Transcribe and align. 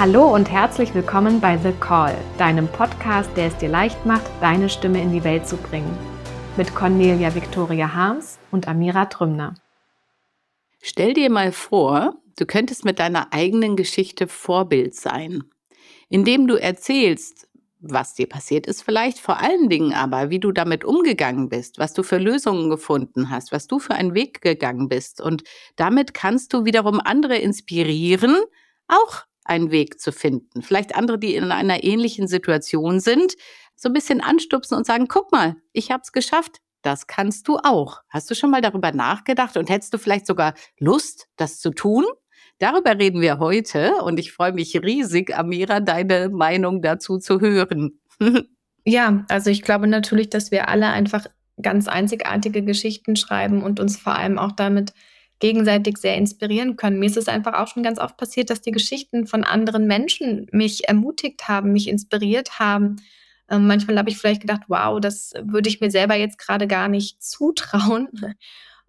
Hallo 0.00 0.34
und 0.34 0.50
herzlich 0.50 0.94
willkommen 0.94 1.42
bei 1.42 1.58
The 1.58 1.72
Call, 1.78 2.16
deinem 2.38 2.68
Podcast, 2.68 3.28
der 3.36 3.48
es 3.48 3.56
dir 3.58 3.68
leicht 3.68 4.06
macht, 4.06 4.24
deine 4.40 4.70
Stimme 4.70 4.98
in 5.02 5.12
die 5.12 5.24
Welt 5.24 5.46
zu 5.46 5.58
bringen. 5.58 5.94
Mit 6.56 6.74
Cornelia 6.74 7.34
Victoria 7.34 7.92
Harms 7.92 8.38
und 8.50 8.66
Amira 8.66 9.04
Trümner. 9.04 9.56
Stell 10.80 11.12
dir 11.12 11.28
mal 11.28 11.52
vor, 11.52 12.14
du 12.38 12.46
könntest 12.46 12.86
mit 12.86 12.98
deiner 12.98 13.34
eigenen 13.34 13.76
Geschichte 13.76 14.26
Vorbild 14.26 14.94
sein, 14.94 15.44
indem 16.08 16.46
du 16.46 16.54
erzählst, 16.54 17.50
was 17.78 18.14
dir 18.14 18.26
passiert 18.26 18.66
ist 18.66 18.80
vielleicht, 18.80 19.18
vor 19.18 19.38
allen 19.38 19.68
Dingen 19.68 19.92
aber, 19.92 20.30
wie 20.30 20.40
du 20.40 20.50
damit 20.50 20.82
umgegangen 20.82 21.50
bist, 21.50 21.78
was 21.78 21.92
du 21.92 22.02
für 22.02 22.16
Lösungen 22.16 22.70
gefunden 22.70 23.28
hast, 23.28 23.52
was 23.52 23.66
du 23.66 23.78
für 23.78 23.92
einen 23.92 24.14
Weg 24.14 24.40
gegangen 24.40 24.88
bist. 24.88 25.20
Und 25.20 25.42
damit 25.76 26.14
kannst 26.14 26.54
du 26.54 26.64
wiederum 26.64 27.00
andere 27.00 27.36
inspirieren, 27.36 28.38
auch 28.88 29.24
einen 29.50 29.70
Weg 29.70 30.00
zu 30.00 30.12
finden. 30.12 30.62
Vielleicht 30.62 30.94
andere, 30.94 31.18
die 31.18 31.34
in 31.34 31.50
einer 31.50 31.82
ähnlichen 31.82 32.28
Situation 32.28 33.00
sind, 33.00 33.34
so 33.74 33.88
ein 33.88 33.92
bisschen 33.92 34.20
anstupsen 34.20 34.76
und 34.76 34.86
sagen, 34.86 35.08
guck 35.08 35.32
mal, 35.32 35.56
ich 35.72 35.90
habe 35.90 36.02
es 36.04 36.12
geschafft. 36.12 36.58
Das 36.82 37.06
kannst 37.06 37.48
du 37.48 37.58
auch. 37.58 38.00
Hast 38.08 38.30
du 38.30 38.34
schon 38.34 38.50
mal 38.50 38.62
darüber 38.62 38.92
nachgedacht 38.92 39.56
und 39.56 39.68
hättest 39.68 39.92
du 39.92 39.98
vielleicht 39.98 40.26
sogar 40.26 40.54
Lust, 40.78 41.28
das 41.36 41.58
zu 41.60 41.70
tun? 41.70 42.04
Darüber 42.58 42.98
reden 42.98 43.20
wir 43.20 43.38
heute 43.38 43.94
und 44.02 44.18
ich 44.18 44.32
freue 44.32 44.52
mich 44.52 44.80
riesig, 44.80 45.36
Amira, 45.36 45.80
deine 45.80 46.28
Meinung 46.28 46.80
dazu 46.80 47.18
zu 47.18 47.40
hören. 47.40 48.00
ja, 48.84 49.24
also 49.28 49.50
ich 49.50 49.62
glaube 49.62 49.86
natürlich, 49.86 50.30
dass 50.30 50.50
wir 50.50 50.68
alle 50.68 50.88
einfach 50.88 51.26
ganz 51.60 51.88
einzigartige 51.88 52.62
Geschichten 52.62 53.16
schreiben 53.16 53.62
und 53.62 53.80
uns 53.80 53.98
vor 53.98 54.14
allem 54.14 54.38
auch 54.38 54.52
damit 54.52 54.92
gegenseitig 55.40 55.98
sehr 55.98 56.16
inspirieren 56.16 56.76
können. 56.76 56.98
Mir 56.98 57.06
ist 57.06 57.16
es 57.16 57.28
einfach 57.28 57.54
auch 57.54 57.68
schon 57.68 57.82
ganz 57.82 57.98
oft 57.98 58.16
passiert, 58.16 58.50
dass 58.50 58.60
die 58.60 58.70
Geschichten 58.70 59.26
von 59.26 59.42
anderen 59.42 59.86
Menschen 59.86 60.46
mich 60.52 60.86
ermutigt 60.88 61.48
haben, 61.48 61.72
mich 61.72 61.88
inspiriert 61.88 62.58
haben. 62.58 62.96
Ähm, 63.50 63.66
manchmal 63.66 63.98
habe 63.98 64.10
ich 64.10 64.18
vielleicht 64.18 64.42
gedacht, 64.42 64.62
wow, 64.68 65.00
das 65.00 65.32
würde 65.42 65.68
ich 65.68 65.80
mir 65.80 65.90
selber 65.90 66.14
jetzt 66.14 66.38
gerade 66.38 66.68
gar 66.68 66.88
nicht 66.88 67.22
zutrauen. 67.22 68.08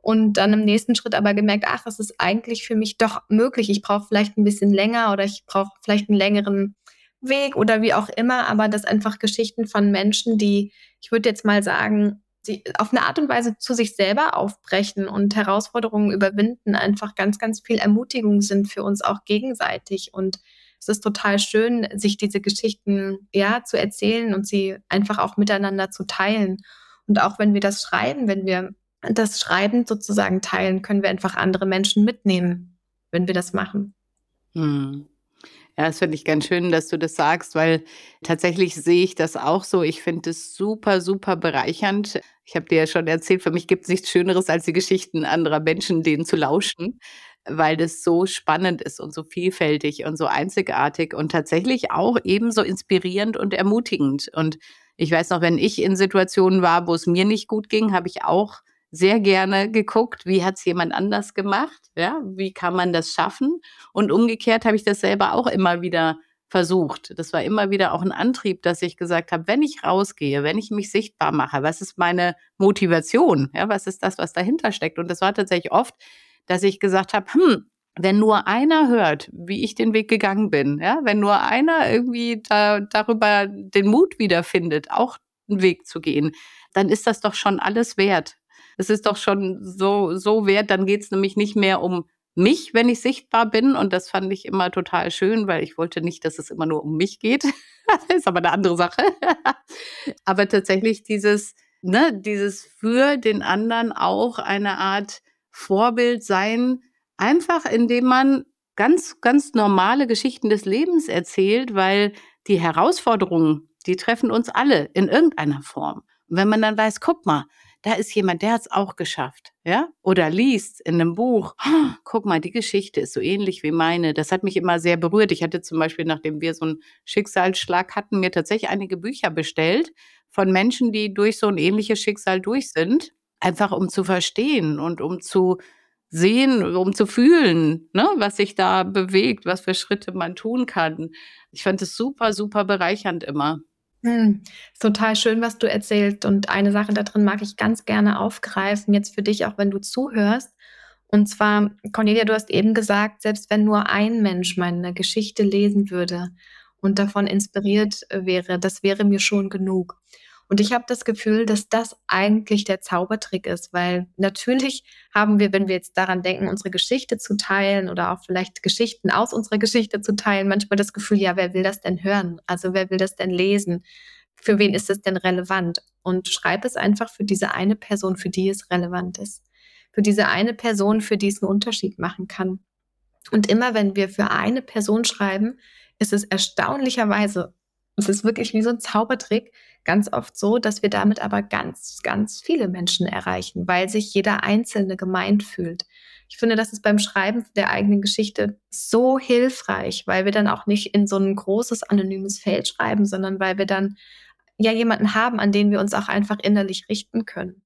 Und 0.03 0.33
dann 0.33 0.53
im 0.53 0.66
nächsten 0.66 0.95
Schritt 0.95 1.13
aber 1.13 1.35
gemerkt, 1.35 1.66
ach, 1.67 1.85
es 1.85 1.99
ist 1.99 2.16
eigentlich 2.17 2.66
für 2.66 2.75
mich 2.75 2.97
doch 2.97 3.22
möglich. 3.29 3.69
Ich 3.69 3.83
brauche 3.83 4.07
vielleicht 4.07 4.35
ein 4.35 4.44
bisschen 4.44 4.73
länger 4.73 5.13
oder 5.13 5.23
ich 5.25 5.44
brauche 5.45 5.69
vielleicht 5.83 6.09
einen 6.09 6.17
längeren 6.17 6.75
Weg 7.22 7.55
oder 7.55 7.83
wie 7.83 7.94
auch 7.94 8.09
immer, 8.09 8.47
aber 8.47 8.67
das 8.67 8.83
einfach 8.83 9.19
Geschichten 9.19 9.67
von 9.67 9.91
Menschen, 9.91 10.39
die, 10.39 10.73
ich 11.02 11.11
würde 11.11 11.29
jetzt 11.29 11.45
mal 11.45 11.61
sagen, 11.61 12.23
sie 12.42 12.64
auf 12.78 12.92
eine 12.92 13.03
Art 13.03 13.20
und 13.20 13.30
Weise 13.30 13.58
zu 13.58 13.73
sich 13.73 13.95
selber 13.95 14.36
aufbrechen 14.36 15.08
und 15.08 15.36
Herausforderungen 15.36 16.11
überwinden, 16.11 16.75
einfach 16.75 17.16
ganz, 17.16 17.38
ganz 17.39 17.61
viel 17.61 17.78
Ermutigung 17.78 18.42
sind 18.42 18.72
für 18.72 18.84
uns 18.84 19.02
auch 19.02 19.25
gegenseitig. 19.25 20.14
Und 20.14 20.39
es 20.80 20.88
ist 20.88 21.02
total 21.02 21.38
schön, 21.38 21.88
sich 21.95 22.17
diese 22.17 22.42
Geschichten 22.42 23.28
ja 23.34 23.64
zu 23.64 23.78
erzählen 23.78 24.34
und 24.34 24.47
sie 24.47 24.78
einfach 24.89 25.19
auch 25.19 25.38
miteinander 25.38 25.92
zu 25.92 26.06
teilen. 26.06 26.58
Und 27.06 27.22
auch 27.22 27.38
wenn 27.38 27.53
wir 27.53 27.62
das 27.62 27.84
schreiben, 27.84 28.28
wenn 28.28 28.45
wir 28.45 28.73
das 29.02 29.39
Schreiben 29.39 29.86
sozusagen 29.86 30.42
teilen, 30.42 30.81
können 30.81 31.03
wir 31.03 31.09
einfach 31.09 31.36
andere 31.36 31.66
Menschen 31.66 32.03
mitnehmen, 32.03 32.78
wenn 33.12 33.28
wir 33.28 33.34
das 33.34 33.53
machen. 33.53 33.94
Hm. 34.53 35.08
Ja, 35.82 35.88
das 35.88 35.98
finde 35.98 36.14
ich 36.16 36.26
ganz 36.26 36.46
schön, 36.46 36.72
dass 36.72 36.90
du 36.90 36.98
das 37.00 37.16
sagst, 37.16 37.56
weil 37.56 37.84
tatsächlich 38.24 38.76
sehe 38.76 39.04
ich 39.04 39.16
das 39.16 39.36
auch 39.36 39.64
so. 39.64 39.82
Ich 39.82 40.04
finde 40.04 40.30
es 40.30 40.54
super, 40.56 41.02
super 41.02 41.36
bereichernd. 41.36 42.20
Ich 42.46 42.56
habe 42.56 42.68
dir 42.68 42.78
ja 42.80 42.88
schon 42.88 43.08
erzählt, 43.08 43.42
für 43.42 43.50
mich 43.50 43.66
gibt 43.68 43.84
es 43.84 43.90
nichts 43.90 44.09
Schöneres, 44.12 44.48
als 44.50 44.66
die 44.66 44.74
Geschichten 44.74 45.26
anderer 45.26 45.59
Menschen, 45.59 46.04
denen 46.04 46.24
zu 46.26 46.36
lauschen, 46.36 47.00
weil 47.46 47.78
das 47.78 48.04
so 48.04 48.28
spannend 48.28 48.82
ist 48.84 49.00
und 49.00 49.12
so 49.12 49.24
vielfältig 49.24 50.06
und 50.06 50.18
so 50.18 50.28
einzigartig 50.28 51.16
und 51.16 51.31
tatsächlich 51.31 51.90
auch 51.91 52.18
ebenso 52.24 52.62
inspirierend 52.62 53.36
und 53.36 53.53
ermutigend. 53.56 54.30
Und 54.36 54.59
ich 54.97 55.09
weiß 55.12 55.31
noch, 55.31 55.41
wenn 55.41 55.58
ich 55.58 55.81
in 55.81 55.96
Situationen 55.96 56.62
war, 56.62 56.86
wo 56.86 56.94
es 56.94 57.08
mir 57.08 57.25
nicht 57.25 57.47
gut 57.47 57.70
ging, 57.70 57.91
habe 57.91 58.08
ich 58.08 58.24
auch 58.24 58.59
sehr 58.91 59.19
gerne 59.19 59.72
geguckt, 59.72 60.25
wie 60.25 60.44
hat 60.44 60.57
es 60.57 60.66
jemand 60.66 60.94
anders 60.94 61.34
gemacht, 61.34 61.81
ja, 61.96 62.22
wie 62.24 62.53
kann 62.53 62.75
man 62.75 62.94
das 62.94 63.12
schaffen? 63.12 63.62
Und 63.94 64.12
umgekehrt 64.12 64.66
habe 64.66 64.75
ich 64.75 64.84
das 64.84 65.00
selber 65.00 65.34
auch 65.34 65.47
immer 65.47 65.81
wieder 65.81 66.19
versucht. 66.50 67.13
Das 67.18 67.31
war 67.31 67.41
immer 67.44 67.69
wieder 67.72 67.94
auch 67.94 68.02
ein 68.02 68.12
Antrieb, 68.12 68.62
dass 68.62 68.81
ich 68.81 68.97
gesagt 68.97 69.31
habe, 69.31 69.47
wenn 69.47 69.62
ich 69.62 69.85
rausgehe, 69.85 70.44
wenn 70.44 70.57
ich 70.57 70.69
mich 70.69 70.91
sichtbar 70.91 71.31
mache, 71.31 71.63
was 71.63 71.79
ist 71.79 71.97
meine 71.97 72.35
Motivation? 72.57 73.50
Ja, 73.56 73.69
was 73.69 73.88
ist 73.88 74.03
das, 74.03 74.18
was 74.18 74.34
dahinter 74.34 74.74
steckt? 74.74 75.00
Und 75.00 75.09
das 75.09 75.22
war 75.22 75.34
tatsächlich 75.34 75.72
oft, 75.72 75.96
dass 76.47 76.63
ich 76.63 76.81
gesagt 76.81 77.13
habe, 77.13 77.34
hm, 77.34 77.66
wenn 77.97 78.19
nur 78.19 78.47
einer 78.47 78.90
hört, 78.90 79.29
wie 79.34 79.63
ich 79.63 79.75
den 79.75 79.94
Weg 79.94 80.09
gegangen 80.09 80.50
bin, 80.50 80.79
ja, 80.81 81.00
wenn 81.03 81.19
nur 81.19 81.41
einer 81.41 81.90
irgendwie 81.90 82.41
da, 82.47 82.81
darüber 82.81 83.47
den 83.47 83.88
Mut 83.88 84.19
wiederfindet, 84.19 84.91
auch 84.91 85.18
einen 85.50 85.62
Weg 85.62 85.88
zu 85.88 86.02
gehen, 86.02 86.34
dann 86.73 86.90
ist 86.90 87.08
das 87.08 87.22
doch 87.22 87.34
schon 87.34 87.59
alles 87.62 87.96
wert 87.97 88.41
es 88.78 88.90
ist 88.90 89.06
doch 89.06 89.18
schon 89.18 89.59
so, 89.62 90.16
so 90.16 90.46
wert. 90.46 90.70
Dann 90.70 90.86
geht 90.86 91.04
es 91.04 91.12
nämlich 91.12 91.36
nicht 91.36 91.56
mehr 91.56 91.82
um 91.82 92.06
mich, 92.36 92.74
wenn 92.74 92.90
ich 92.90 93.02
sichtbar 93.02 93.50
bin. 93.50 93.76
Und 93.76 93.94
das 93.94 94.09
fand 94.09 94.32
ich 94.32 94.46
immer 94.46 94.72
total 94.72 95.12
schön, 95.12 95.48
weil 95.48 95.64
ich 95.64 95.78
wollte 95.78 96.02
nicht, 96.02 96.26
dass 96.26 96.40
es 96.40 96.50
immer 96.50 96.66
nur 96.66 96.84
um 96.84 96.98
mich 96.98 97.20
geht. 97.20 97.44
das 97.88 98.06
ist 98.16 98.28
aber 98.28 98.40
eine 98.40 98.52
andere 98.52 98.78
Sache. 98.78 99.04
aber 100.26 100.48
tatsächlich 100.48 101.04
dieses, 101.04 101.56
ne, 101.82 102.12
dieses 102.14 102.66
für 102.66 103.18
den 103.18 103.42
anderen 103.42 103.92
auch 103.92 104.40
eine 104.40 104.78
Art 104.78 105.22
Vorbild 105.50 106.24
sein, 106.24 106.82
einfach 107.18 107.66
indem 107.66 108.06
man 108.06 108.46
ganz, 108.76 109.20
ganz 109.22 109.53
normale 109.53 110.08
Geschichten 110.08 110.50
des 110.50 110.66
Lebens 110.66 111.08
erzählt, 111.08 111.76
weil 111.76 112.14
die 112.48 112.59
Herausforderungen, 112.59 113.70
die 113.86 113.96
treffen 113.96 114.32
uns 114.32 114.50
alle 114.50 114.90
in 114.94 115.08
irgendeiner 115.08 115.62
Form. 115.62 116.03
Und 116.30 116.38
wenn 116.38 116.48
man 116.48 116.62
dann 116.62 116.78
weiß, 116.78 117.02
guck 117.02 117.26
mal, 117.26 117.46
da 117.84 117.94
ist 117.94 118.14
jemand, 118.14 118.42
der 118.44 118.53
hat 118.53 118.62
es 118.62 118.72
auch 118.72 118.96
geschafft, 118.96 119.53
ja? 119.64 119.90
Oder 120.03 120.30
liest 120.30 120.81
in 120.81 120.96
einem 121.02 121.16
Buch, 121.16 121.56
oh, 121.66 121.92
guck 122.03 122.25
mal, 122.25 122.40
die 122.40 122.52
Geschichte 122.52 123.02
ist 123.02 123.14
so 123.14 123.19
ähnlich 123.22 123.64
wie 123.64 123.72
meine. 123.72 124.14
Das 124.14 124.31
hat 124.31 124.44
mich 124.44 124.56
immer 124.58 124.80
sehr 124.80 124.97
berührt. 124.97 125.31
Ich 125.31 125.42
hatte 125.44 125.62
zum 125.62 125.80
Beispiel, 125.80 126.06
nachdem 126.06 126.41
wir 126.41 126.53
so 126.53 126.66
einen 126.66 126.84
Schicksalsschlag 127.06 127.96
hatten, 127.96 128.20
mir 128.20 128.31
tatsächlich 128.31 128.70
einige 128.70 128.97
Bücher 128.97 129.31
bestellt 129.31 129.91
von 130.30 130.52
Menschen, 130.52 130.91
die 130.91 131.14
durch 131.14 131.40
so 131.40 131.47
ein 131.47 131.58
ähnliches 131.58 132.00
Schicksal 132.00 132.40
durch 132.40 132.72
sind, 132.72 133.14
einfach 133.40 133.72
um 133.72 133.90
zu 133.90 134.03
verstehen 134.03 134.80
und 134.80 135.02
um 135.02 135.20
zu 135.22 135.58
sehen, 136.09 136.75
um 136.75 136.94
zu 136.94 137.06
fühlen, 137.08 137.90
ne, 137.94 138.08
was 138.18 138.36
sich 138.38 138.56
da 138.56 138.84
bewegt, 138.84 139.46
was 139.46 139.62
für 139.62 139.74
Schritte 139.74 140.12
man 140.12 140.36
tun 140.36 140.66
kann. 140.66 141.12
Ich 141.52 141.64
fand 141.64 141.81
es 141.81 141.96
super, 141.96 142.34
super 142.34 142.66
bereichernd 142.66 143.24
immer. 143.24 143.59
Hm, 144.03 144.41
total 144.79 145.16
schön, 145.16 145.41
was 145.41 145.57
du 145.59 145.69
erzählst. 145.69 146.25
Und 146.25 146.50
eine 146.50 146.72
Sache 146.72 146.94
da 146.94 147.03
drin 147.03 147.23
mag 147.23 147.41
ich 147.41 147.56
ganz 147.56 147.85
gerne 147.85 148.19
aufgreifen, 148.19 148.94
jetzt 148.94 149.13
für 149.13 149.22
dich, 149.22 149.45
auch 149.45 149.57
wenn 149.57 149.69
du 149.72 149.79
zuhörst. 149.79 150.50
Und 151.07 151.28
zwar, 151.28 151.72
Cornelia, 151.91 152.25
du 152.25 152.34
hast 152.34 152.50
eben 152.50 152.73
gesagt, 152.73 153.22
selbst 153.22 153.50
wenn 153.50 153.63
nur 153.66 153.90
ein 153.90 154.22
Mensch 154.23 154.57
meine 154.57 154.94
Geschichte 154.94 155.44
lesen 155.44 155.91
würde 155.91 156.29
und 156.78 156.97
davon 157.00 157.28
inspiriert 157.28 158.01
wäre, 158.11 158.57
das 158.59 158.81
wäre 158.81 159.03
mir 159.03 159.19
schon 159.19 159.50
genug. 159.50 160.00
Und 160.51 160.59
ich 160.59 160.73
habe 160.73 160.84
das 160.85 161.06
Gefühl, 161.06 161.45
dass 161.45 161.69
das 161.69 161.95
eigentlich 162.07 162.66
der 162.66 162.81
Zaubertrick 162.81 163.47
ist, 163.47 163.72
weil 163.72 164.07
natürlich 164.17 164.84
haben 165.16 165.39
wir, 165.39 165.53
wenn 165.53 165.69
wir 165.69 165.75
jetzt 165.75 165.95
daran 165.97 166.23
denken, 166.23 166.50
unsere 166.50 166.69
Geschichte 166.69 167.17
zu 167.17 167.38
teilen 167.38 167.88
oder 167.88 168.12
auch 168.12 168.19
vielleicht 168.25 168.61
Geschichten 168.61 169.11
aus 169.11 169.31
unserer 169.31 169.59
Geschichte 169.59 170.01
zu 170.01 170.13
teilen, 170.13 170.50
manchmal 170.50 170.75
das 170.75 170.91
Gefühl, 170.91 171.19
ja, 171.19 171.38
wer 171.38 171.53
will 171.53 171.63
das 171.63 171.79
denn 171.79 172.03
hören? 172.03 172.41
Also 172.47 172.73
wer 172.73 172.90
will 172.90 172.97
das 172.97 173.16
denn 173.16 173.29
lesen? 173.29 173.85
Für 174.35 174.59
wen 174.59 174.73
ist 174.73 174.90
es 174.90 175.00
denn 175.00 175.16
relevant? 175.16 175.84
Und 176.03 176.28
schreib 176.28 176.66
es 176.66 176.75
einfach 176.75 177.09
für 177.09 177.23
diese 177.23 177.53
eine 177.53 177.78
Person, 177.78 178.17
für 178.17 178.29
die 178.29 178.49
es 178.49 178.70
relevant 178.70 179.20
ist. 179.20 179.46
Für 179.93 180.02
diese 180.02 180.28
eine 180.28 180.53
Person, 180.53 180.99
für 180.99 181.16
die 181.16 181.29
es 181.29 181.41
einen 181.41 181.49
Unterschied 181.49 181.97
machen 181.97 182.28
kann. 182.28 182.59
Und 183.31 183.49
immer 183.49 183.73
wenn 183.73 183.96
wir 183.96 184.09
für 184.09 184.31
eine 184.31 184.61
Person 184.61 185.05
schreiben, 185.05 185.59
ist 185.97 186.11
es 186.11 186.26
erstaunlicherweise, 186.26 187.53
es 188.09 188.18
ist 188.18 188.24
wirklich 188.24 188.53
wie 188.53 188.62
so 188.62 188.70
ein 188.70 188.80
Zaubertrick, 188.80 189.52
ganz 189.84 190.12
oft 190.12 190.38
so, 190.38 190.58
dass 190.58 190.82
wir 190.82 190.90
damit 190.90 191.22
aber 191.22 191.42
ganz, 191.42 192.00
ganz 192.03 192.42
viele 192.42 192.68
Menschen 192.68 193.08
erreichen, 193.08 193.68
weil 193.68 193.90
sich 193.90 194.14
jeder 194.14 194.44
Einzelne 194.44 194.96
gemeint 194.96 195.44
fühlt. 195.44 195.86
Ich 196.30 196.38
finde, 196.38 196.56
das 196.56 196.72
ist 196.72 196.82
beim 196.82 197.00
Schreiben 197.00 197.46
der 197.56 197.70
eigenen 197.70 198.02
Geschichte 198.02 198.59
so 198.70 199.20
hilfreich, 199.20 200.03
weil 200.08 200.26
wir 200.26 200.32
dann 200.32 200.48
auch 200.48 200.66
nicht 200.66 200.94
in 200.94 201.08
so 201.08 201.18
ein 201.18 201.36
großes 201.36 201.84
anonymes 201.84 202.40
Feld 202.40 202.68
schreiben, 202.68 203.06
sondern 203.06 203.40
weil 203.40 203.58
wir 203.58 203.66
dann 203.66 203.98
ja 204.58 204.72
jemanden 204.72 205.14
haben, 205.14 205.40
an 205.40 205.52
den 205.52 205.72
wir 205.72 205.80
uns 205.80 205.94
auch 205.94 206.08
einfach 206.08 206.38
innerlich 206.42 206.86
richten 206.88 207.26
können. 207.26 207.62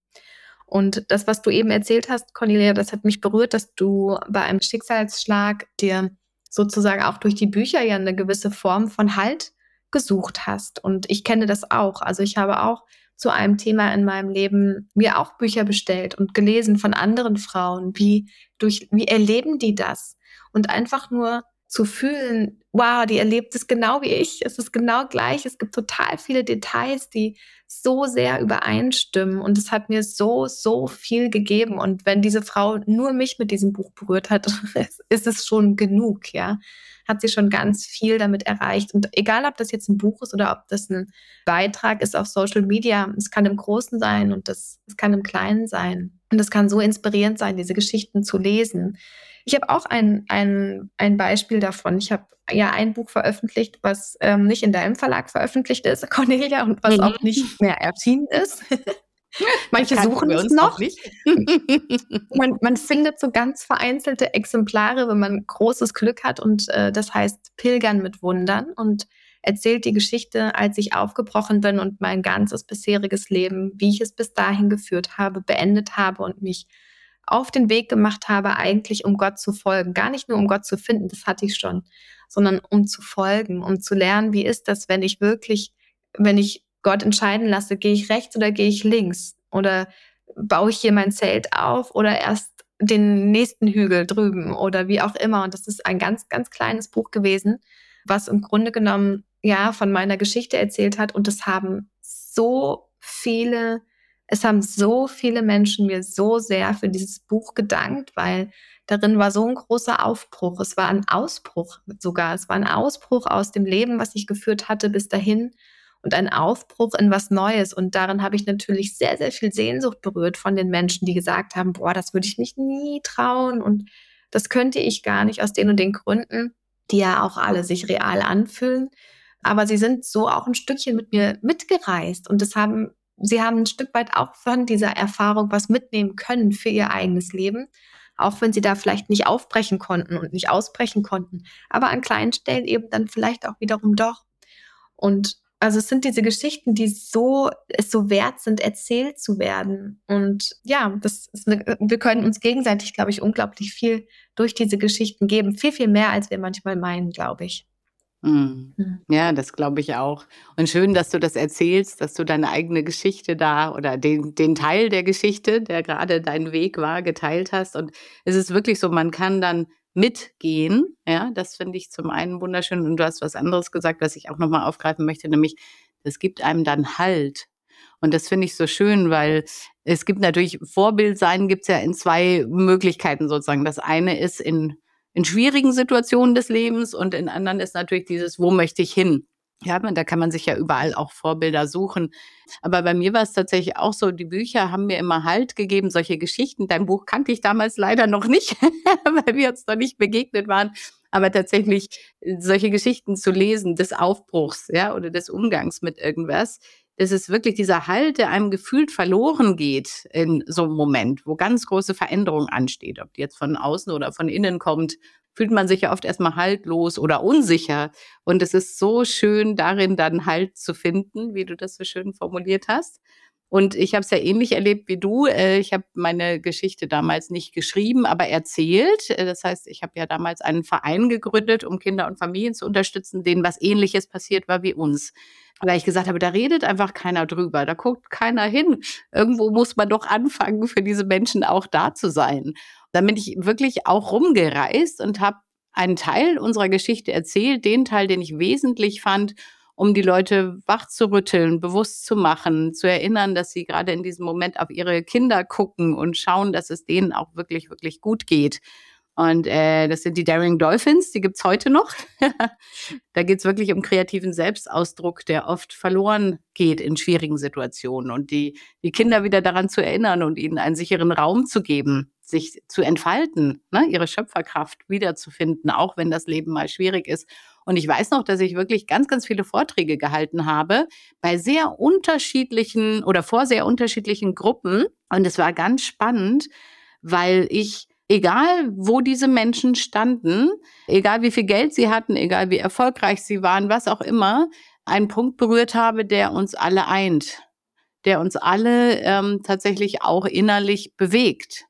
Und 0.66 1.06
das, 1.12 1.28
was 1.28 1.42
du 1.42 1.52
eben 1.52 1.70
erzählt 1.70 2.10
hast, 2.10 2.34
Cornelia, 2.34 2.74
das 2.74 2.92
hat 2.92 3.04
mich 3.04 3.22
berührt, 3.22 3.54
dass 3.54 3.76
du 3.76 4.18
bei 4.28 4.42
einem 4.42 4.62
Schicksalsschlag 4.62 5.68
dir 5.80 6.10
sozusagen 6.50 7.04
auch 7.04 7.18
durch 7.18 7.36
die 7.36 7.48
Bücher 7.48 7.84
ja 7.84 7.96
eine 7.96 8.16
gewisse 8.16 8.50
Form 8.50 8.88
von 8.88 9.16
Halt 9.16 9.52
gesucht 9.92 10.48
hast. 10.48 10.84
Und 10.84 11.10
ich 11.10 11.24
kenne 11.24 11.46
das 11.46 11.70
auch. 11.72 12.02
Also 12.02 12.24
ich 12.24 12.38
habe 12.38 12.64
auch 12.64 12.84
zu 13.16 13.30
einem 13.30 13.58
Thema 13.58 13.94
in 13.94 14.04
meinem 14.04 14.30
Leben 14.30 14.90
mir 14.94 15.20
auch 15.20 15.38
Bücher 15.38 15.64
bestellt 15.64 16.16
und 16.16 16.34
gelesen 16.34 16.78
von 16.78 16.94
anderen 16.94 17.38
Frauen. 17.38 17.92
Wie, 17.96 18.30
durch, 18.58 18.88
wie 18.92 19.08
erleben 19.08 19.58
die 19.58 19.76
das? 19.76 20.18
Und 20.52 20.70
einfach 20.70 21.12
nur 21.12 21.44
zu 21.68 21.86
fühlen, 21.86 22.62
wow, 22.72 23.06
die 23.06 23.18
erlebt 23.18 23.56
es 23.56 23.68
genau 23.68 24.02
wie 24.02 24.14
ich. 24.14 24.46
Es 24.46 24.58
ist 24.58 24.72
genau 24.72 25.08
gleich. 25.08 25.46
Es 25.46 25.58
gibt 25.58 25.74
total 25.74 26.18
viele 26.18 26.44
Details, 26.44 27.10
die 27.10 27.38
so 27.68 28.06
sehr 28.06 28.40
übereinstimmen. 28.40 29.40
Und 29.42 29.58
es 29.58 29.72
hat 29.72 29.90
mir 29.90 30.04
so, 30.04 30.48
so 30.48 30.88
viel 30.88 31.30
gegeben. 31.30 31.78
Und 31.80 32.06
wenn 32.06 32.22
diese 32.22 32.42
Frau 32.42 32.78
nur 32.86 33.14
mich 33.14 33.40
mit 33.40 33.52
diesem 33.52 33.74
Buch 33.74 33.92
berührt 33.92 34.30
hat, 34.30 34.48
ist 35.10 35.28
es 35.28 35.46
schon 35.46 35.76
genug, 35.76 36.34
ja. 36.34 36.60
Hat 37.08 37.22
sie 37.22 37.28
schon 37.28 37.50
ganz 37.50 37.86
viel 37.86 38.18
damit 38.18 38.44
erreicht. 38.44 38.94
Und 38.94 39.10
egal, 39.12 39.46
ob 39.46 39.58
das 39.58 39.72
jetzt 39.72 39.90
ein 39.90 39.98
Buch 39.98 40.22
ist 40.22 40.34
oder 40.34 40.52
ob 40.52 40.68
das 40.68 40.90
ein 40.90 41.12
Beitrag 41.46 42.02
ist 42.02 42.16
auf 42.16 42.28
Social 42.28 42.62
Media, 42.62 43.14
es 43.18 43.30
kann 43.30 43.46
im 43.46 43.56
Großen 43.56 44.00
sein 44.00 44.34
und 44.34 44.48
das, 44.48 44.80
es 44.88 44.98
kann 44.98 45.14
im 45.14 45.24
Kleinen 45.24 45.68
sein. 45.68 46.20
Und 46.32 46.40
es 46.40 46.50
kann 46.50 46.70
so 46.70 46.80
inspirierend 46.80 47.38
sein, 47.38 47.58
diese 47.58 47.74
Geschichten 47.74 48.24
zu 48.24 48.38
lesen. 48.38 48.98
Ich 49.46 49.54
habe 49.54 49.70
auch 49.70 49.86
ein, 49.86 50.26
ein, 50.28 50.90
ein 50.98 51.18
Beispiel 51.18 51.60
davon. 51.60 51.98
Ich 51.98 52.12
habe 52.12 52.26
ja 52.52 52.72
ein 52.72 52.94
Buch 52.94 53.10
veröffentlicht, 53.10 53.80
was 53.82 54.18
ähm, 54.22 54.46
nicht 54.46 54.64
in 54.64 54.72
deinem 54.72 54.96
Verlag 54.96 55.30
veröffentlicht 55.30 55.86
ist, 55.86 56.10
Cornelia, 56.12 56.64
und 56.64 56.84
was 56.84 56.98
mhm. 56.98 57.04
auch 57.04 57.22
nicht 57.22 57.62
mehr 57.62 57.76
erschienen 57.82 58.28
ist. 58.32 58.64
Manche 59.72 60.02
suchen 60.02 60.32
es 60.32 60.52
noch. 60.52 60.80
man, 62.36 62.58
man, 62.62 62.78
findet 62.78 63.20
so 63.20 63.32
ganz 63.32 63.64
vereinzelte 63.64 64.34
Exemplare, 64.34 65.08
wenn 65.08 65.20
man 65.20 65.46
großes 65.46 65.94
Glück 65.94 66.24
hat. 66.24 66.40
Und 66.40 66.70
äh, 66.70 66.92
das 66.92 67.14
heißt 67.14 67.56
Pilgern 67.58 68.02
mit 68.02 68.22
Wundern 68.22 68.72
und 68.76 69.08
erzählt 69.42 69.86
die 69.86 69.94
Geschichte, 69.94 70.56
als 70.56 70.78
ich 70.78 70.96
aufgebrochen 70.96 71.62
bin 71.62 71.80
und 71.80 72.02
mein 72.02 72.22
ganzes 72.22 72.64
bisheriges 72.64 73.30
Leben, 73.30 73.72
wie 73.76 73.90
ich 73.90 74.02
es 74.02 74.14
bis 74.14 74.34
dahin 74.34 74.70
geführt 74.70 75.18
habe, 75.18 75.42
beendet 75.42 75.98
habe 75.98 76.24
und 76.24 76.42
mich 76.42 76.68
auf 77.28 77.52
den 77.52 77.70
Weg 77.70 77.90
gemacht 77.90 78.28
habe, 78.28 78.58
eigentlich 78.58 79.06
um 79.06 79.18
Gott 79.18 79.40
zu 79.40 79.54
folgen. 79.54 79.94
Gar 79.94 80.10
nicht 80.10 80.30
nur 80.30 80.38
um 80.38 80.48
Gott 80.48 80.66
zu 80.66 80.78
finden, 80.78 81.08
das 81.08 81.26
hatte 81.26 81.46
ich 81.46 81.58
schon, 81.58 81.84
sondern 82.28 82.60
um 82.70 82.88
zu 82.88 83.02
folgen, 83.02 83.64
um 83.64 83.80
zu 83.80 83.96
lernen, 83.96 84.34
wie 84.34 84.46
ist 84.46 84.68
das, 84.68 84.90
wenn 84.90 85.02
ich 85.02 85.22
wirklich, 85.22 85.74
wenn 86.18 86.38
ich 86.38 86.65
Gott 86.86 87.02
entscheiden 87.02 87.48
lasse, 87.48 87.78
gehe 87.78 87.94
ich 87.94 88.12
rechts 88.12 88.36
oder 88.36 88.52
gehe 88.52 88.68
ich 88.68 88.84
links? 88.84 89.36
Oder 89.50 89.88
baue 90.36 90.70
ich 90.70 90.78
hier 90.78 90.92
mein 90.92 91.12
Zelt 91.12 91.52
auf 91.52 91.96
oder 91.96 92.22
erst 92.22 92.64
den 92.80 93.32
nächsten 93.32 93.68
Hügel 93.68 94.06
drüben 94.06 94.54
oder 94.54 94.88
wie 94.88 95.02
auch 95.02 95.16
immer. 95.16 95.44
Und 95.44 95.56
das 95.56 95.66
ist 95.66 95.84
ein 95.88 95.98
ganz, 95.98 96.30
ganz 96.30 96.52
kleines 96.52 96.90
Buch 96.90 97.10
gewesen, 97.10 97.58
was 98.06 98.28
im 98.28 98.42
Grunde 98.42 98.72
genommen 98.72 99.24
ja 99.42 99.72
von 99.72 99.92
meiner 99.92 100.16
Geschichte 100.18 100.58
erzählt 100.58 101.00
hat. 101.00 101.16
Und 101.16 101.28
es 101.28 101.48
haben 101.48 101.90
so 102.02 102.92
viele 103.00 103.82
es 104.28 104.44
haben 104.44 104.62
so 104.62 105.08
viele 105.08 105.42
Menschen 105.42 105.88
mir 105.88 106.04
so 106.04 106.38
sehr 106.38 106.74
für 106.76 106.90
dieses 106.90 107.20
Buch 107.20 107.54
gedankt, 107.56 108.12
weil 108.16 108.52
darin 108.86 109.18
war 109.18 109.32
so 109.32 109.48
ein 109.48 109.56
großer 109.56 110.06
Aufbruch. 110.06 110.60
Es 110.60 110.78
war 110.78 110.88
ein 110.88 111.08
Ausbruch 111.08 111.80
sogar. 112.00 112.36
Es 112.36 112.48
war 112.48 112.56
ein 112.56 112.68
Ausbruch 112.68 113.26
aus 113.26 113.52
dem 113.52 113.66
Leben, 113.66 114.00
was 114.00 114.16
ich 114.16 114.28
geführt 114.28 114.70
hatte 114.70 114.90
bis 114.90 115.10
dahin 115.10 115.52
und 116.06 116.14
ein 116.14 116.30
Aufbruch 116.30 116.94
in 116.94 117.10
was 117.10 117.32
Neues. 117.32 117.74
Und 117.74 117.96
darin 117.96 118.22
habe 118.22 118.36
ich 118.36 118.46
natürlich 118.46 118.96
sehr, 118.96 119.18
sehr 119.18 119.32
viel 119.32 119.52
Sehnsucht 119.52 120.02
berührt 120.02 120.38
von 120.38 120.56
den 120.56 120.70
Menschen, 120.70 121.08
die 121.08 121.16
gesagt 121.16 121.56
haben, 121.56 121.74
boah, 121.74 121.94
das 121.94 122.14
würde 122.14 122.28
ich 122.28 122.38
mich 122.38 122.56
nie 122.58 123.02
trauen 123.04 123.62
und 123.62 123.90
das 124.30 124.50
könnte 124.50 124.80
ich 124.80 125.02
gar 125.02 125.26
nicht 125.26 125.42
aus 125.42 125.52
den 125.52 125.68
und 125.68 125.78
den 125.78 125.94
Gründen, 125.94 126.54
die 126.92 127.00
ja 127.00 127.24
auch 127.24 127.38
alle 127.38 127.64
sich 127.64 127.90
real 127.90 128.22
anfühlen. 128.22 128.90
Aber 129.42 129.66
sie 129.66 129.78
sind 129.78 130.06
so 130.06 130.30
auch 130.30 130.46
ein 130.46 130.54
Stückchen 130.54 130.96
mit 130.96 131.12
mir 131.12 131.40
mitgereist 131.42 132.30
und 132.30 132.42
das 132.42 132.56
haben 132.56 132.92
sie 133.18 133.42
haben 133.42 133.60
ein 133.60 133.66
Stück 133.66 133.94
weit 133.94 134.16
auch 134.16 134.36
von 134.36 134.68
dieser 134.68 134.90
Erfahrung 134.90 135.52
was 135.52 135.70
mitnehmen 135.70 136.16
können 136.16 136.52
für 136.52 136.70
ihr 136.70 136.92
eigenes 136.92 137.34
Leben, 137.34 137.68
auch 138.16 138.42
wenn 138.42 138.54
sie 138.54 138.62
da 138.62 138.76
vielleicht 138.76 139.10
nicht 139.10 139.26
aufbrechen 139.26 139.80
konnten 139.80 140.18
und 140.18 140.34
nicht 140.34 140.50
ausbrechen 140.50 141.02
konnten, 141.02 141.46
aber 141.68 141.90
an 141.90 142.02
kleinen 142.02 142.34
Stellen 142.34 142.66
eben 142.66 142.92
dann 142.92 143.08
vielleicht 143.08 143.48
auch 143.48 143.60
wiederum 143.60 143.96
doch. 143.96 144.24
Und 144.96 145.38
also 145.66 145.80
es 145.80 145.90
sind 145.90 146.06
diese 146.06 146.22
Geschichten, 146.22 146.76
die 146.76 146.88
so 146.88 147.50
es 147.70 147.90
so 147.90 148.10
wert 148.12 148.40
sind, 148.40 148.60
erzählt 148.60 149.20
zu 149.20 149.40
werden. 149.40 150.00
Und 150.06 150.56
ja, 150.64 150.96
das 151.02 151.28
ist 151.34 151.48
eine, 151.48 151.78
wir 151.80 151.98
können 151.98 152.24
uns 152.24 152.40
gegenseitig, 152.40 152.94
glaube 152.94 153.10
ich, 153.10 153.22
unglaublich 153.22 153.74
viel 153.74 154.08
durch 154.36 154.54
diese 154.54 154.78
Geschichten 154.78 155.28
geben, 155.28 155.58
viel 155.58 155.72
viel 155.72 155.88
mehr, 155.88 156.12
als 156.12 156.30
wir 156.30 156.38
manchmal 156.38 156.76
meinen, 156.76 157.10
glaube 157.10 157.46
ich. 157.46 157.68
Mhm. 158.22 158.76
Mhm. 158.78 159.00
Ja, 159.10 159.32
das 159.32 159.54
glaube 159.54 159.82
ich 159.82 159.96
auch. 159.96 160.26
Und 160.56 160.70
schön, 160.70 160.94
dass 160.94 161.10
du 161.10 161.20
das 161.20 161.36
erzählst, 161.36 162.00
dass 162.00 162.14
du 162.14 162.24
deine 162.24 162.52
eigene 162.52 162.84
Geschichte 162.84 163.36
da 163.36 163.74
oder 163.74 163.98
den, 163.98 164.36
den 164.36 164.54
Teil 164.54 164.90
der 164.90 165.02
Geschichte, 165.02 165.62
der 165.62 165.82
gerade 165.82 166.22
dein 166.22 166.52
Weg 166.52 166.78
war, 166.78 167.02
geteilt 167.02 167.52
hast. 167.52 167.76
Und 167.76 167.92
es 168.24 168.36
ist 168.36 168.52
wirklich 168.52 168.80
so, 168.80 168.90
man 168.90 169.10
kann 169.10 169.42
dann 169.42 169.66
mitgehen. 169.96 170.96
Ja, 171.08 171.32
das 171.34 171.56
finde 171.56 171.78
ich 171.78 171.90
zum 171.90 172.10
einen 172.10 172.42
wunderschön. 172.42 172.82
Und 172.86 172.98
du 172.98 173.04
hast 173.04 173.22
was 173.22 173.36
anderes 173.36 173.72
gesagt, 173.72 174.02
was 174.02 174.16
ich 174.16 174.30
auch 174.30 174.38
nochmal 174.38 174.68
aufgreifen 174.68 175.06
möchte, 175.06 175.28
nämlich, 175.30 175.56
es 176.04 176.20
gibt 176.20 176.44
einem 176.44 176.64
dann 176.64 177.00
Halt. 177.00 177.48
Und 178.00 178.14
das 178.14 178.28
finde 178.28 178.46
ich 178.46 178.56
so 178.56 178.68
schön, 178.68 179.10
weil 179.10 179.46
es 179.84 180.06
gibt 180.06 180.20
natürlich 180.20 180.60
Vorbild 180.64 181.18
sein, 181.18 181.48
gibt 181.48 181.64
es 181.64 181.68
ja 181.70 181.80
in 181.80 181.94
zwei 181.96 182.46
Möglichkeiten 182.48 183.28
sozusagen. 183.28 183.66
Das 183.66 183.80
eine 183.80 184.20
ist 184.20 184.40
in 184.40 184.78
in 185.16 185.24
schwierigen 185.24 185.72
Situationen 185.72 186.36
des 186.36 186.50
Lebens 186.50 186.94
und 186.94 187.14
in 187.14 187.30
anderen 187.30 187.62
ist 187.62 187.74
natürlich 187.74 188.06
dieses, 188.06 188.38
wo 188.38 188.52
möchte 188.52 188.82
ich 188.82 188.94
hin? 188.94 189.26
Ja, 189.64 189.80
da 189.80 190.04
kann 190.04 190.20
man 190.20 190.32
sich 190.32 190.46
ja 190.46 190.58
überall 190.58 190.94
auch 190.94 191.12
Vorbilder 191.12 191.68
suchen. 191.68 192.12
Aber 192.62 192.82
bei 192.84 192.94
mir 192.94 193.14
war 193.14 193.24
es 193.24 193.34
tatsächlich 193.34 193.78
auch 193.78 193.94
so, 193.94 194.12
die 194.12 194.26
Bücher 194.26 194.72
haben 194.72 194.86
mir 194.86 194.98
immer 195.00 195.24
Halt 195.24 195.56
gegeben, 195.56 195.90
solche 195.90 196.18
Geschichten. 196.18 196.68
Dein 196.68 196.86
Buch 196.86 197.06
kannte 197.06 197.32
ich 197.32 197.42
damals 197.42 197.78
leider 197.78 198.06
noch 198.06 198.28
nicht, 198.28 198.58
weil 199.26 199.36
wir 199.36 199.50
uns 199.50 199.66
noch 199.66 199.76
nicht 199.76 199.98
begegnet 199.98 200.48
waren. 200.48 200.72
Aber 201.10 201.32
tatsächlich 201.32 201.88
solche 202.40 202.70
Geschichten 202.70 203.16
zu 203.16 203.32
lesen 203.32 203.76
des 203.76 203.94
Aufbruchs, 203.94 204.68
ja, 204.70 204.94
oder 204.94 205.10
des 205.10 205.30
Umgangs 205.30 205.82
mit 205.82 205.98
irgendwas, 205.98 206.60
das 206.98 207.12
ist 207.12 207.30
wirklich 207.30 207.56
dieser 207.56 207.88
Halt, 207.88 208.18
der 208.18 208.30
einem 208.30 208.52
gefühlt 208.52 208.92
verloren 208.92 209.58
geht 209.58 210.08
in 210.12 210.44
so 210.48 210.64
einem 210.64 210.74
Moment, 210.74 211.26
wo 211.26 211.36
ganz 211.36 211.66
große 211.66 211.94
Veränderung 211.94 212.48
ansteht. 212.48 213.00
Ob 213.02 213.14
die 213.14 213.22
jetzt 213.22 213.38
von 213.38 213.58
außen 213.58 213.92
oder 213.92 214.14
von 214.14 214.30
innen 214.30 214.60
kommt, 214.60 214.96
fühlt 215.34 215.52
man 215.52 215.68
sich 215.68 215.82
ja 215.82 215.92
oft 215.92 216.06
erstmal 216.06 216.36
haltlos 216.36 216.98
oder 216.98 217.22
unsicher. 217.24 217.92
Und 218.24 218.42
es 218.42 218.54
ist 218.54 218.80
so 218.80 219.04
schön, 219.04 219.58
darin 219.58 219.98
dann 219.98 220.26
Halt 220.26 220.58
zu 220.58 220.74
finden, 220.74 221.36
wie 221.36 221.46
du 221.46 221.58
das 221.58 221.76
so 221.76 221.84
schön 221.84 222.14
formuliert 222.14 222.70
hast. 222.70 223.02
Und 223.50 223.76
ich 223.76 223.94
habe 223.94 224.02
es 224.02 224.10
ja 224.10 224.18
ähnlich 224.18 224.54
erlebt 224.54 224.88
wie 224.88 224.98
du. 224.98 225.28
Äh, 225.28 225.60
ich 225.60 225.72
habe 225.74 225.84
meine 225.94 226.40
Geschichte 226.40 226.88
damals 226.88 227.30
nicht 227.30 227.54
geschrieben, 227.54 228.06
aber 228.06 228.28
erzählt. 228.28 229.10
Äh, 229.10 229.26
das 229.26 229.44
heißt, 229.44 229.68
ich 229.68 229.82
habe 229.84 229.94
ja 229.96 230.06
damals 230.06 230.42
einen 230.42 230.64
Verein 230.64 231.10
gegründet, 231.10 231.64
um 231.64 231.78
Kinder 231.80 232.08
und 232.08 232.18
Familien 232.18 232.54
zu 232.54 232.66
unterstützen, 232.66 233.24
denen 233.24 233.44
was 233.44 233.62
Ähnliches 233.62 234.08
passiert 234.08 234.48
war 234.48 234.64
wie 234.64 234.74
uns 234.74 235.14
weil 235.62 235.78
ich 235.78 235.86
gesagt 235.86 236.08
habe, 236.08 236.20
da 236.20 236.30
redet 236.30 236.64
einfach 236.64 236.94
keiner 236.94 237.26
drüber, 237.26 237.66
da 237.66 237.74
guckt 237.74 238.10
keiner 238.10 238.44
hin. 238.44 238.82
Irgendwo 239.14 239.52
muss 239.52 239.76
man 239.78 239.90
doch 239.90 240.06
anfangen, 240.06 240.68
für 240.68 240.82
diese 240.82 241.06
Menschen 241.06 241.44
auch 241.44 241.66
da 241.68 241.94
zu 241.94 242.10
sein. 242.12 242.54
Dann 242.92 243.06
bin 243.06 243.18
ich 243.18 243.36
wirklich 243.40 243.88
auch 243.88 244.12
rumgereist 244.12 245.02
und 245.02 245.20
habe 245.20 245.38
einen 245.74 245.96
Teil 245.96 246.38
unserer 246.38 246.70
Geschichte 246.70 247.12
erzählt, 247.12 247.66
den 247.66 247.86
Teil, 247.86 248.08
den 248.08 248.22
ich 248.22 248.38
wesentlich 248.38 249.02
fand, 249.02 249.36
um 249.76 249.94
die 249.94 250.02
Leute 250.02 250.58
wach 250.66 250.88
zu 250.88 251.12
rütteln, 251.12 251.60
bewusst 251.60 252.06
zu 252.06 252.16
machen, 252.16 252.74
zu 252.74 252.88
erinnern, 252.88 253.36
dass 253.36 253.52
sie 253.52 253.66
gerade 253.66 253.92
in 253.92 254.04
diesem 254.04 254.26
Moment 254.26 254.60
auf 254.60 254.70
ihre 254.70 255.04
Kinder 255.04 255.44
gucken 255.44 255.94
und 255.94 256.18
schauen, 256.18 256.54
dass 256.54 256.70
es 256.70 256.86
denen 256.86 257.12
auch 257.12 257.36
wirklich, 257.36 257.70
wirklich 257.70 258.00
gut 258.00 258.26
geht. 258.26 258.62
Und 259.16 259.48
äh, 259.48 259.88
das 259.88 260.04
sind 260.04 260.18
die 260.18 260.26
Daring 260.26 260.58
Dolphins, 260.58 261.12
die 261.12 261.22
gibt's 261.22 261.44
heute 261.46 261.70
noch. 261.70 261.94
da 263.14 263.24
geht's 263.24 263.46
wirklich 263.46 263.72
um 263.72 263.82
kreativen 263.82 264.34
Selbstausdruck, 264.34 265.26
der 265.26 265.48
oft 265.48 265.74
verloren 265.74 266.40
geht 266.54 266.82
in 266.82 266.98
schwierigen 266.98 267.38
Situationen. 267.38 268.12
Und 268.12 268.30
die, 268.30 268.60
die 268.84 268.92
Kinder 268.92 269.24
wieder 269.24 269.42
daran 269.42 269.70
zu 269.70 269.82
erinnern 269.82 270.22
und 270.22 270.38
ihnen 270.38 270.58
einen 270.58 270.76
sicheren 270.76 271.14
Raum 271.14 271.46
zu 271.46 271.64
geben, 271.64 272.12
sich 272.20 272.62
zu 272.68 272.82
entfalten, 272.82 273.64
ne, 273.72 273.86
ihre 273.90 274.08
Schöpferkraft 274.08 274.80
wiederzufinden, 274.90 275.70
auch 275.70 275.96
wenn 275.96 276.12
das 276.12 276.26
Leben 276.26 276.52
mal 276.52 276.68
schwierig 276.68 277.08
ist. 277.08 277.30
Und 277.66 277.78
ich 277.78 277.88
weiß 277.88 278.12
noch, 278.12 278.24
dass 278.24 278.42
ich 278.42 278.56
wirklich 278.56 278.86
ganz, 278.86 279.08
ganz 279.08 279.26
viele 279.26 279.46
Vorträge 279.46 279.98
gehalten 279.98 280.46
habe 280.46 280.88
bei 281.22 281.38
sehr 281.38 281.80
unterschiedlichen 281.80 283.02
oder 283.04 283.24
vor 283.24 283.46
sehr 283.46 283.66
unterschiedlichen 283.66 284.36
Gruppen. 284.36 284.86
Und 285.10 285.26
es 285.26 285.38
war 285.38 285.54
ganz 285.54 285.84
spannend, 285.84 286.50
weil 287.02 287.48
ich 287.50 287.88
egal 288.08 288.72
wo 288.76 289.02
diese 289.02 289.28
Menschen 289.28 289.76
standen, 289.76 290.50
egal 290.88 291.22
wie 291.22 291.32
viel 291.32 291.46
Geld 291.46 291.74
sie 291.74 291.90
hatten, 291.90 292.16
egal 292.16 292.50
wie 292.50 292.58
erfolgreich 292.58 293.24
sie 293.24 293.42
waren, 293.42 293.70
was 293.70 293.88
auch 293.88 294.02
immer, 294.02 294.50
einen 294.86 295.08
Punkt 295.08 295.38
berührt 295.38 295.74
habe, 295.74 296.06
der 296.06 296.32
uns 296.32 296.54
alle 296.54 296.88
eint, 296.88 297.42
der 298.06 298.20
uns 298.20 298.36
alle 298.36 299.00
ähm, 299.02 299.42
tatsächlich 299.44 300.04
auch 300.04 300.26
innerlich 300.26 300.96
bewegt. 300.96 301.66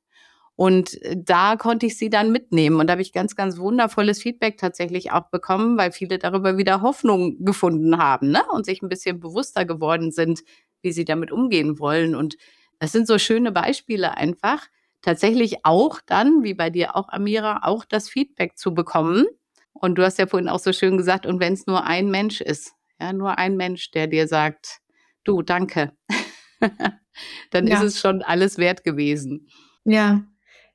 Und 0.58 1.02
äh, 1.04 1.16
da 1.18 1.56
konnte 1.56 1.86
ich 1.86 1.98
sie 1.98 2.10
dann 2.10 2.32
mitnehmen. 2.32 2.80
Und 2.80 2.88
da 2.88 2.92
habe 2.92 3.02
ich 3.02 3.14
ganz, 3.14 3.36
ganz 3.36 3.58
wundervolles 3.58 4.22
Feedback 4.22 4.58
tatsächlich 4.58 5.12
auch 5.12 5.30
bekommen, 5.30 5.78
weil 5.78 5.92
viele 5.92 6.18
darüber 6.18 6.58
wieder 6.58 6.82
Hoffnung 6.82 7.44
gefunden 7.44 7.98
haben 7.98 8.32
ne? 8.32 8.42
und 8.52 8.66
sich 8.66 8.82
ein 8.82 8.90
bisschen 8.90 9.20
bewusster 9.20 9.66
geworden 9.66 10.12
sind, 10.12 10.44
wie 10.82 10.92
sie 10.92 11.06
damit 11.06 11.32
umgehen 11.32 11.80
wollen. 11.80 12.16
Und 12.16 12.36
das 12.80 12.92
sind 12.92 13.08
so 13.08 13.18
schöne 13.18 13.52
Beispiele 13.52 14.18
einfach, 14.18 14.68
tatsächlich 15.06 15.64
auch 15.64 16.02
dann, 16.06 16.44
wie 16.44 16.56
bei 16.56 16.72
dir 16.72 16.96
auch, 16.96 17.10
Amira, 17.10 17.60
auch 17.64 17.86
das 17.86 18.10
Feedback 18.10 18.58
zu 18.58 18.74
bekommen, 18.74 19.26
Und 19.72 19.96
du 19.96 20.04
hast 20.04 20.18
ja 20.18 20.26
vorhin 20.26 20.50
auch 20.50 20.60
so 20.60 20.74
schön 20.74 20.98
gesagt, 20.98 21.26
und 21.26 21.40
wenn 21.40 21.54
es 21.54 21.68
nur 21.68 21.84
ein 21.84 22.10
Mensch 22.10 22.42
ist, 22.42 22.74
ja, 23.00 23.14
nur 23.14 23.38
ein 23.38 23.56
Mensch, 23.58 23.92
der 23.92 24.08
dir 24.08 24.28
sagt, 24.28 24.80
du, 25.26 25.42
danke, 25.42 25.92
dann 27.52 27.68
ja. 27.68 27.78
ist 27.78 27.84
es 27.84 28.00
schon 28.00 28.22
alles 28.22 28.58
wert 28.58 28.84
gewesen. 28.84 29.48
Ja, 29.84 30.24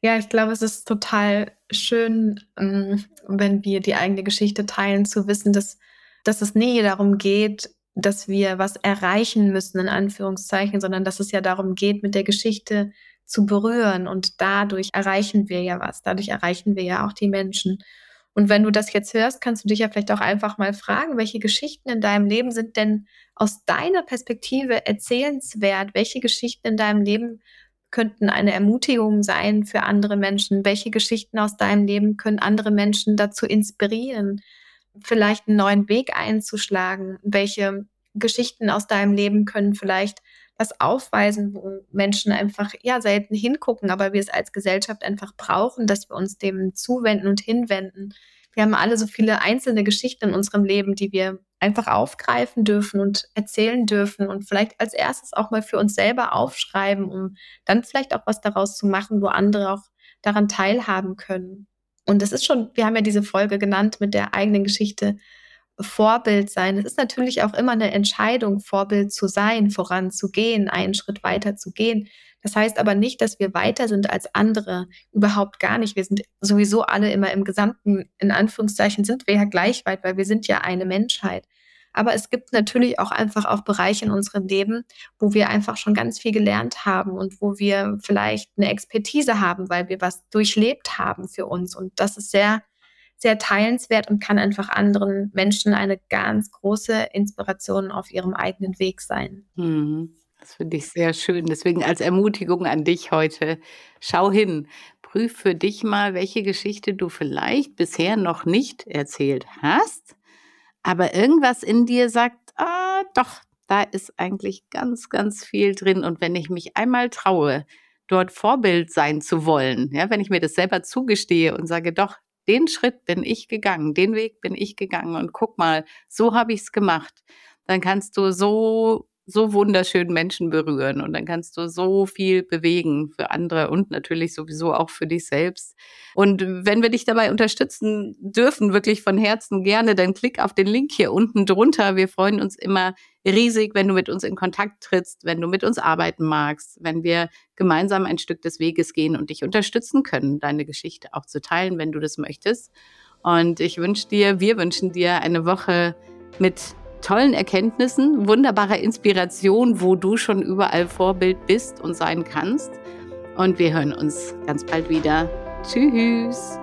ja, 0.03 0.17
ich 0.17 0.29
glaube, 0.29 0.53
es 0.53 0.63
ist 0.63 0.87
total 0.87 1.53
schön, 1.71 2.41
ähm, 2.59 3.05
wenn 3.27 3.65
wir 3.65 3.81
die 3.81 3.95
eigene 3.95 4.23
Geschichte 4.23 4.67
teilen, 4.67 5.07
zu 5.07 5.27
wissen, 5.27 5.53
dass, 5.53 5.79
dass 6.25 6.43
es 6.43 6.55
nie 6.55 6.81
darum 6.83 7.19
geht, 7.19 7.71
dass 7.95 8.29
wir 8.29 8.59
was 8.59 8.77
erreichen 8.77 9.51
müssen, 9.51 9.81
in 9.81 9.89
Anführungszeichen, 9.89 10.81
sondern 10.81 11.05
dass 11.05 11.21
es 11.21 11.33
ja 11.33 11.41
darum 11.41 11.75
geht, 11.75 12.03
mit 12.03 12.15
der 12.15 12.25
Geschichte 12.25 12.93
zu 13.31 13.47
berühren. 13.47 14.09
Und 14.09 14.41
dadurch 14.41 14.91
erreichen 14.93 15.49
wir 15.49 15.63
ja 15.63 15.81
was. 15.81 16.03
Dadurch 16.03 16.29
erreichen 16.29 16.77
wir 16.77 16.83
ja 16.83 17.07
auch 17.07 17.13
die 17.13 17.29
Menschen. 17.29 17.79
Und 18.35 18.49
wenn 18.49 18.63
du 18.63 18.71
das 18.71 18.93
jetzt 18.93 19.15
hörst, 19.15 19.41
kannst 19.41 19.65
du 19.65 19.69
dich 19.69 19.81
ja 19.81 19.89
vielleicht 19.89 20.11
auch 20.13 20.21
einfach 20.21 20.59
mal 20.59 20.73
fragen, 20.73 21.17
welche 21.17 21.39
Geschichten 21.39 21.91
in 21.91 22.01
deinem 22.01 22.27
Leben 22.27 22.51
sind 22.53 22.77
denn 22.77 23.07
aus 23.35 23.65
deiner 23.65 24.03
Perspektive 24.03 24.87
erzählenswert? 24.87 25.91
Welche 25.95 26.21
Geschichten 26.21 26.69
in 26.69 26.77
deinem 26.77 27.03
Leben 27.03 27.41
könnten 27.91 28.31
eine 28.31 28.53
Ermutigung 28.53 29.23
sein 29.23 29.65
für 29.65 29.83
andere 29.83 30.17
Menschen? 30.17 30.65
Welche 30.65 30.91
Geschichten 30.91 31.39
aus 31.39 31.57
deinem 31.57 31.87
Leben 31.87 32.17
können 32.17 32.39
andere 32.39 32.71
Menschen 32.71 33.17
dazu 33.17 33.47
inspirieren, 33.47 34.43
vielleicht 35.05 35.49
einen 35.49 35.57
neuen 35.57 35.89
Weg 35.89 36.17
einzuschlagen? 36.17 37.19
Welche 37.23 37.87
Geschichten 38.15 38.71
aus 38.71 38.87
deinem 38.87 39.13
Leben 39.13 39.45
können 39.45 39.75
vielleicht 39.75 40.19
was 40.61 40.79
aufweisen, 40.79 41.55
wo 41.55 41.81
Menschen 41.91 42.33
einfach 42.33 42.75
ja 42.83 43.01
selten 43.01 43.35
hingucken, 43.35 43.91
aber 43.91 44.13
wir 44.13 44.21
es 44.21 44.29
als 44.29 44.53
Gesellschaft 44.53 45.03
einfach 45.03 45.35
brauchen, 45.35 45.87
dass 45.87 46.11
wir 46.11 46.17
uns 46.17 46.37
dem 46.37 46.75
zuwenden 46.75 47.29
und 47.29 47.41
hinwenden. 47.41 48.13
Wir 48.53 48.65
haben 48.65 48.75
alle 48.75 48.99
so 48.99 49.07
viele 49.07 49.41
einzelne 49.41 49.85
Geschichten 49.85 50.29
in 50.29 50.35
unserem 50.35 50.65
Leben, 50.65 50.95
die 50.95 51.13
wir 51.13 51.39
einfach 51.61 51.87
aufgreifen 51.87 52.65
dürfen 52.65 53.01
und 53.01 53.27
erzählen 53.35 53.87
dürfen 53.87 54.29
und 54.29 54.47
vielleicht 54.47 54.79
als 54.79 54.93
erstes 54.93 55.33
auch 55.33 55.51
mal 55.51 55.63
für 55.63 55.79
uns 55.79 55.95
selber 55.95 56.35
aufschreiben, 56.35 57.07
um 57.07 57.37
dann 57.65 57.83
vielleicht 57.83 58.15
auch 58.15 58.27
was 58.27 58.43
daraus 58.43 58.77
zu 58.77 58.87
machen, 58.87 59.23
wo 59.23 59.29
andere 59.29 59.73
auch 59.73 59.85
daran 60.21 60.47
teilhaben 60.47 61.17
können. 61.17 61.69
Und 62.07 62.21
das 62.21 62.33
ist 62.33 62.45
schon, 62.45 62.71
wir 62.75 62.85
haben 62.85 62.97
ja 62.97 63.03
diese 63.03 63.23
Folge 63.23 63.59
genannt 63.59 63.99
mit 64.01 64.13
der 64.13 64.35
eigenen 64.35 64.65
Geschichte 64.65 65.17
Vorbild 65.83 66.51
sein. 66.51 66.79
Es 66.79 66.85
ist 66.85 66.99
natürlich 66.99 67.43
auch 67.43 67.55
immer 67.55 67.73
eine 67.73 67.93
Entscheidung, 67.93 68.61
Vorbild 68.61 69.13
zu 69.13 69.29
sein, 69.29 69.71
voranzugehen, 69.71 70.69
einen 70.69 70.95
Schritt 70.95 71.23
weiter 71.23 71.57
zu 71.57 71.73
gehen. 71.73 72.09
Das 72.43 72.57
heißt 72.57 72.79
aber 72.79 72.95
nicht, 72.95 73.21
dass 73.21 73.39
wir 73.39 73.53
weiter 73.55 73.89
sind 73.89 74.11
als 74.11 74.35
andere. 74.35 74.87
Überhaupt 75.13 75.61
gar 75.61 75.79
nicht. 75.79 75.97
Wir 75.97 76.05
sind 76.05 76.23
sowieso 76.41 76.83
alle 76.83 77.13
immer 77.13 77.33
im 77.33 77.45
Gesamten, 77.45 78.11
in 78.19 78.31
Anführungszeichen, 78.31 79.05
sind 79.05 79.27
wir 79.27 79.35
ja 79.35 79.45
gleich 79.45 79.85
weit, 79.85 80.03
weil 80.05 80.17
wir 80.17 80.25
sind 80.25 80.47
ja 80.47 80.59
eine 80.59 80.87
Menschheit. 80.87 81.47
Aber 81.93 82.15
es 82.15 82.31
gibt 82.31 82.53
natürlich 82.53 82.99
auch 82.99 83.11
einfach 83.11 83.45
auch 83.45 83.63
Bereiche 83.63 84.05
in 84.05 84.11
unserem 84.13 84.47
Leben, 84.47 84.85
wo 85.19 85.35
wir 85.35 85.49
einfach 85.49 85.77
schon 85.77 85.93
ganz 85.93 86.21
viel 86.21 86.33
gelernt 86.33 86.87
haben 86.87 87.13
und 87.13 87.41
wo 87.41 87.59
wir 87.59 87.99
vielleicht 88.03 88.51
eine 88.57 88.71
Expertise 88.71 89.41
haben, 89.41 89.69
weil 89.69 89.89
wir 89.89 90.01
was 90.01 90.29
durchlebt 90.31 90.99
haben 90.99 91.29
für 91.29 91.47
uns. 91.47 91.75
Und 91.75 91.93
das 91.97 92.17
ist 92.17 92.31
sehr 92.31 92.63
sehr 93.21 93.39
teilenswert 93.39 94.11
und 94.11 94.23
kann 94.23 94.39
einfach 94.39 94.71
anderen 94.71 95.31
Menschen 95.35 95.75
eine 95.75 95.99
ganz 96.09 96.51
große 96.51 97.09
Inspiration 97.13 97.91
auf 97.93 98.11
ihrem 98.11 98.33
eigenen 98.35 98.79
Weg 98.79 99.03
sein. 99.03 99.45
Mhm. 99.57 100.15
Das 100.41 100.55
finde 100.55 100.79
ich 100.79 100.89
sehr 100.89 101.13
schön. 101.13 101.45
Deswegen 101.45 101.85
als 101.85 102.01
Ermutigung 102.01 102.65
an 102.65 102.83
dich 102.83 103.13
heute, 103.13 103.61
schau 104.01 104.33
hin, 104.33 104.69
prüf 105.03 105.37
für 105.37 105.55
dich 105.55 105.85
mal, 105.85 106.15
welche 106.15 106.43
Geschichte 106.43 106.95
du 106.95 107.11
vielleicht 107.11 107.77
bisher 107.77 108.17
noch 108.17 108.47
nicht 108.47 108.87
erzählt 108.87 109.47
hast, 109.61 110.17
aber 110.83 111.15
irgendwas 111.15 111.63
in 111.63 111.85
dir 111.85 112.09
sagt, 112.09 112.55
ah, 112.57 113.03
doch, 113.15 113.43
da 113.67 113.83
ist 113.83 114.19
eigentlich 114.19 114.65
ganz, 114.71 115.11
ganz 115.11 115.45
viel 115.45 115.75
drin. 115.75 116.05
Und 116.05 116.23
wenn 116.23 116.35
ich 116.35 116.49
mich 116.49 116.75
einmal 116.75 117.11
traue, 117.11 117.67
dort 118.07 118.33
Vorbild 118.33 118.91
sein 118.91 119.21
zu 119.21 119.45
wollen, 119.45 119.91
ja, 119.93 120.09
wenn 120.09 120.21
ich 120.21 120.31
mir 120.31 120.41
das 120.41 120.55
selber 120.55 120.83
zugestehe 120.83 121.55
und 121.55 121.67
sage, 121.67 121.93
doch, 121.93 122.17
den 122.49 122.69
Schritt 122.69 123.05
bin 123.05 123.23
ich 123.23 123.49
gegangen, 123.49 123.95
den 123.95 124.15
Weg 124.15 124.41
bin 124.41 124.55
ich 124.55 124.77
gegangen 124.77 125.17
und 125.17 125.33
guck 125.33 125.59
mal, 125.59 125.85
so 126.09 126.35
habe 126.35 126.53
ich 126.53 126.63
es 126.63 126.73
gemacht. 126.73 127.23
Dann 127.67 127.81
kannst 127.81 128.17
du 128.17 128.33
so 128.33 129.11
so 129.31 129.53
wunderschön 129.53 130.09
Menschen 130.13 130.51
berühren 130.51 131.01
und 131.01 131.13
dann 131.13 131.25
kannst 131.25 131.57
du 131.57 131.69
so 131.69 132.07
viel 132.07 132.43
bewegen 132.43 133.11
für 133.11 133.31
andere 133.31 133.71
und 133.71 133.91
natürlich 133.91 134.35
sowieso 134.35 134.75
auch 134.75 134.91
für 134.91 135.07
dich 135.07 135.27
selbst. 135.27 135.77
Und 136.15 136.43
wenn 136.47 136.83
wir 136.83 136.91
dich 136.91 137.05
dabei 137.05 137.31
unterstützen 137.31 138.17
dürfen, 138.21 138.73
wirklich 138.73 139.03
von 139.03 139.19
Herzen 139.19 139.63
gerne, 139.63 139.95
dann 139.95 140.15
klick 140.15 140.39
auf 140.41 140.53
den 140.53 140.67
Link 140.67 140.93
hier 140.93 141.13
unten 141.13 141.47
drunter. 141.47 141.97
Wir 141.97 142.09
freuen 142.09 142.41
uns 142.41 142.57
immer 142.57 142.95
riesig, 143.27 143.75
wenn 143.75 143.89
du 143.89 143.95
mit 143.95 144.09
uns 144.09 144.25
in 144.25 144.37
Kontakt 144.37 144.83
trittst, 144.83 145.25
wenn 145.25 145.41
du 145.41 145.49
mit 145.49 145.65
uns 145.65 145.79
arbeiten 145.79 146.25
magst, 146.25 146.79
wenn 146.81 147.03
wir 147.03 147.29
gemeinsam 147.57 148.07
ein 148.07 148.19
Stück 148.19 148.43
des 148.43 148.59
Weges 148.59 148.93
gehen 148.93 149.17
und 149.17 149.31
dich 149.31 149.45
unterstützen 149.45 150.03
können, 150.03 150.39
deine 150.41 150.65
Geschichte 150.65 151.09
auch 151.13 151.27
zu 151.27 151.41
teilen, 151.41 151.79
wenn 151.79 151.93
du 151.93 152.01
das 152.01 152.19
möchtest. 152.19 152.71
Und 153.23 153.61
ich 153.61 153.79
wünsche 153.79 154.09
dir, 154.09 154.41
wir 154.41 154.57
wünschen 154.57 154.93
dir 154.93 155.21
eine 155.21 155.45
Woche 155.45 155.95
mit 156.39 156.75
tollen 157.03 157.35
Erkenntnissen, 157.35 158.29
wunderbarer 158.29 158.79
Inspiration, 158.79 159.81
wo 159.81 159.97
du 159.97 160.17
schon 160.17 160.43
überall 160.43 160.87
Vorbild 160.87 161.47
bist 161.47 161.81
und 161.81 161.95
sein 161.95 162.25
kannst. 162.25 162.71
Und 163.37 163.59
wir 163.59 163.73
hören 163.73 163.93
uns 163.93 164.35
ganz 164.47 164.65
bald 164.65 164.89
wieder. 164.89 165.29
Tschüss. 165.63 166.59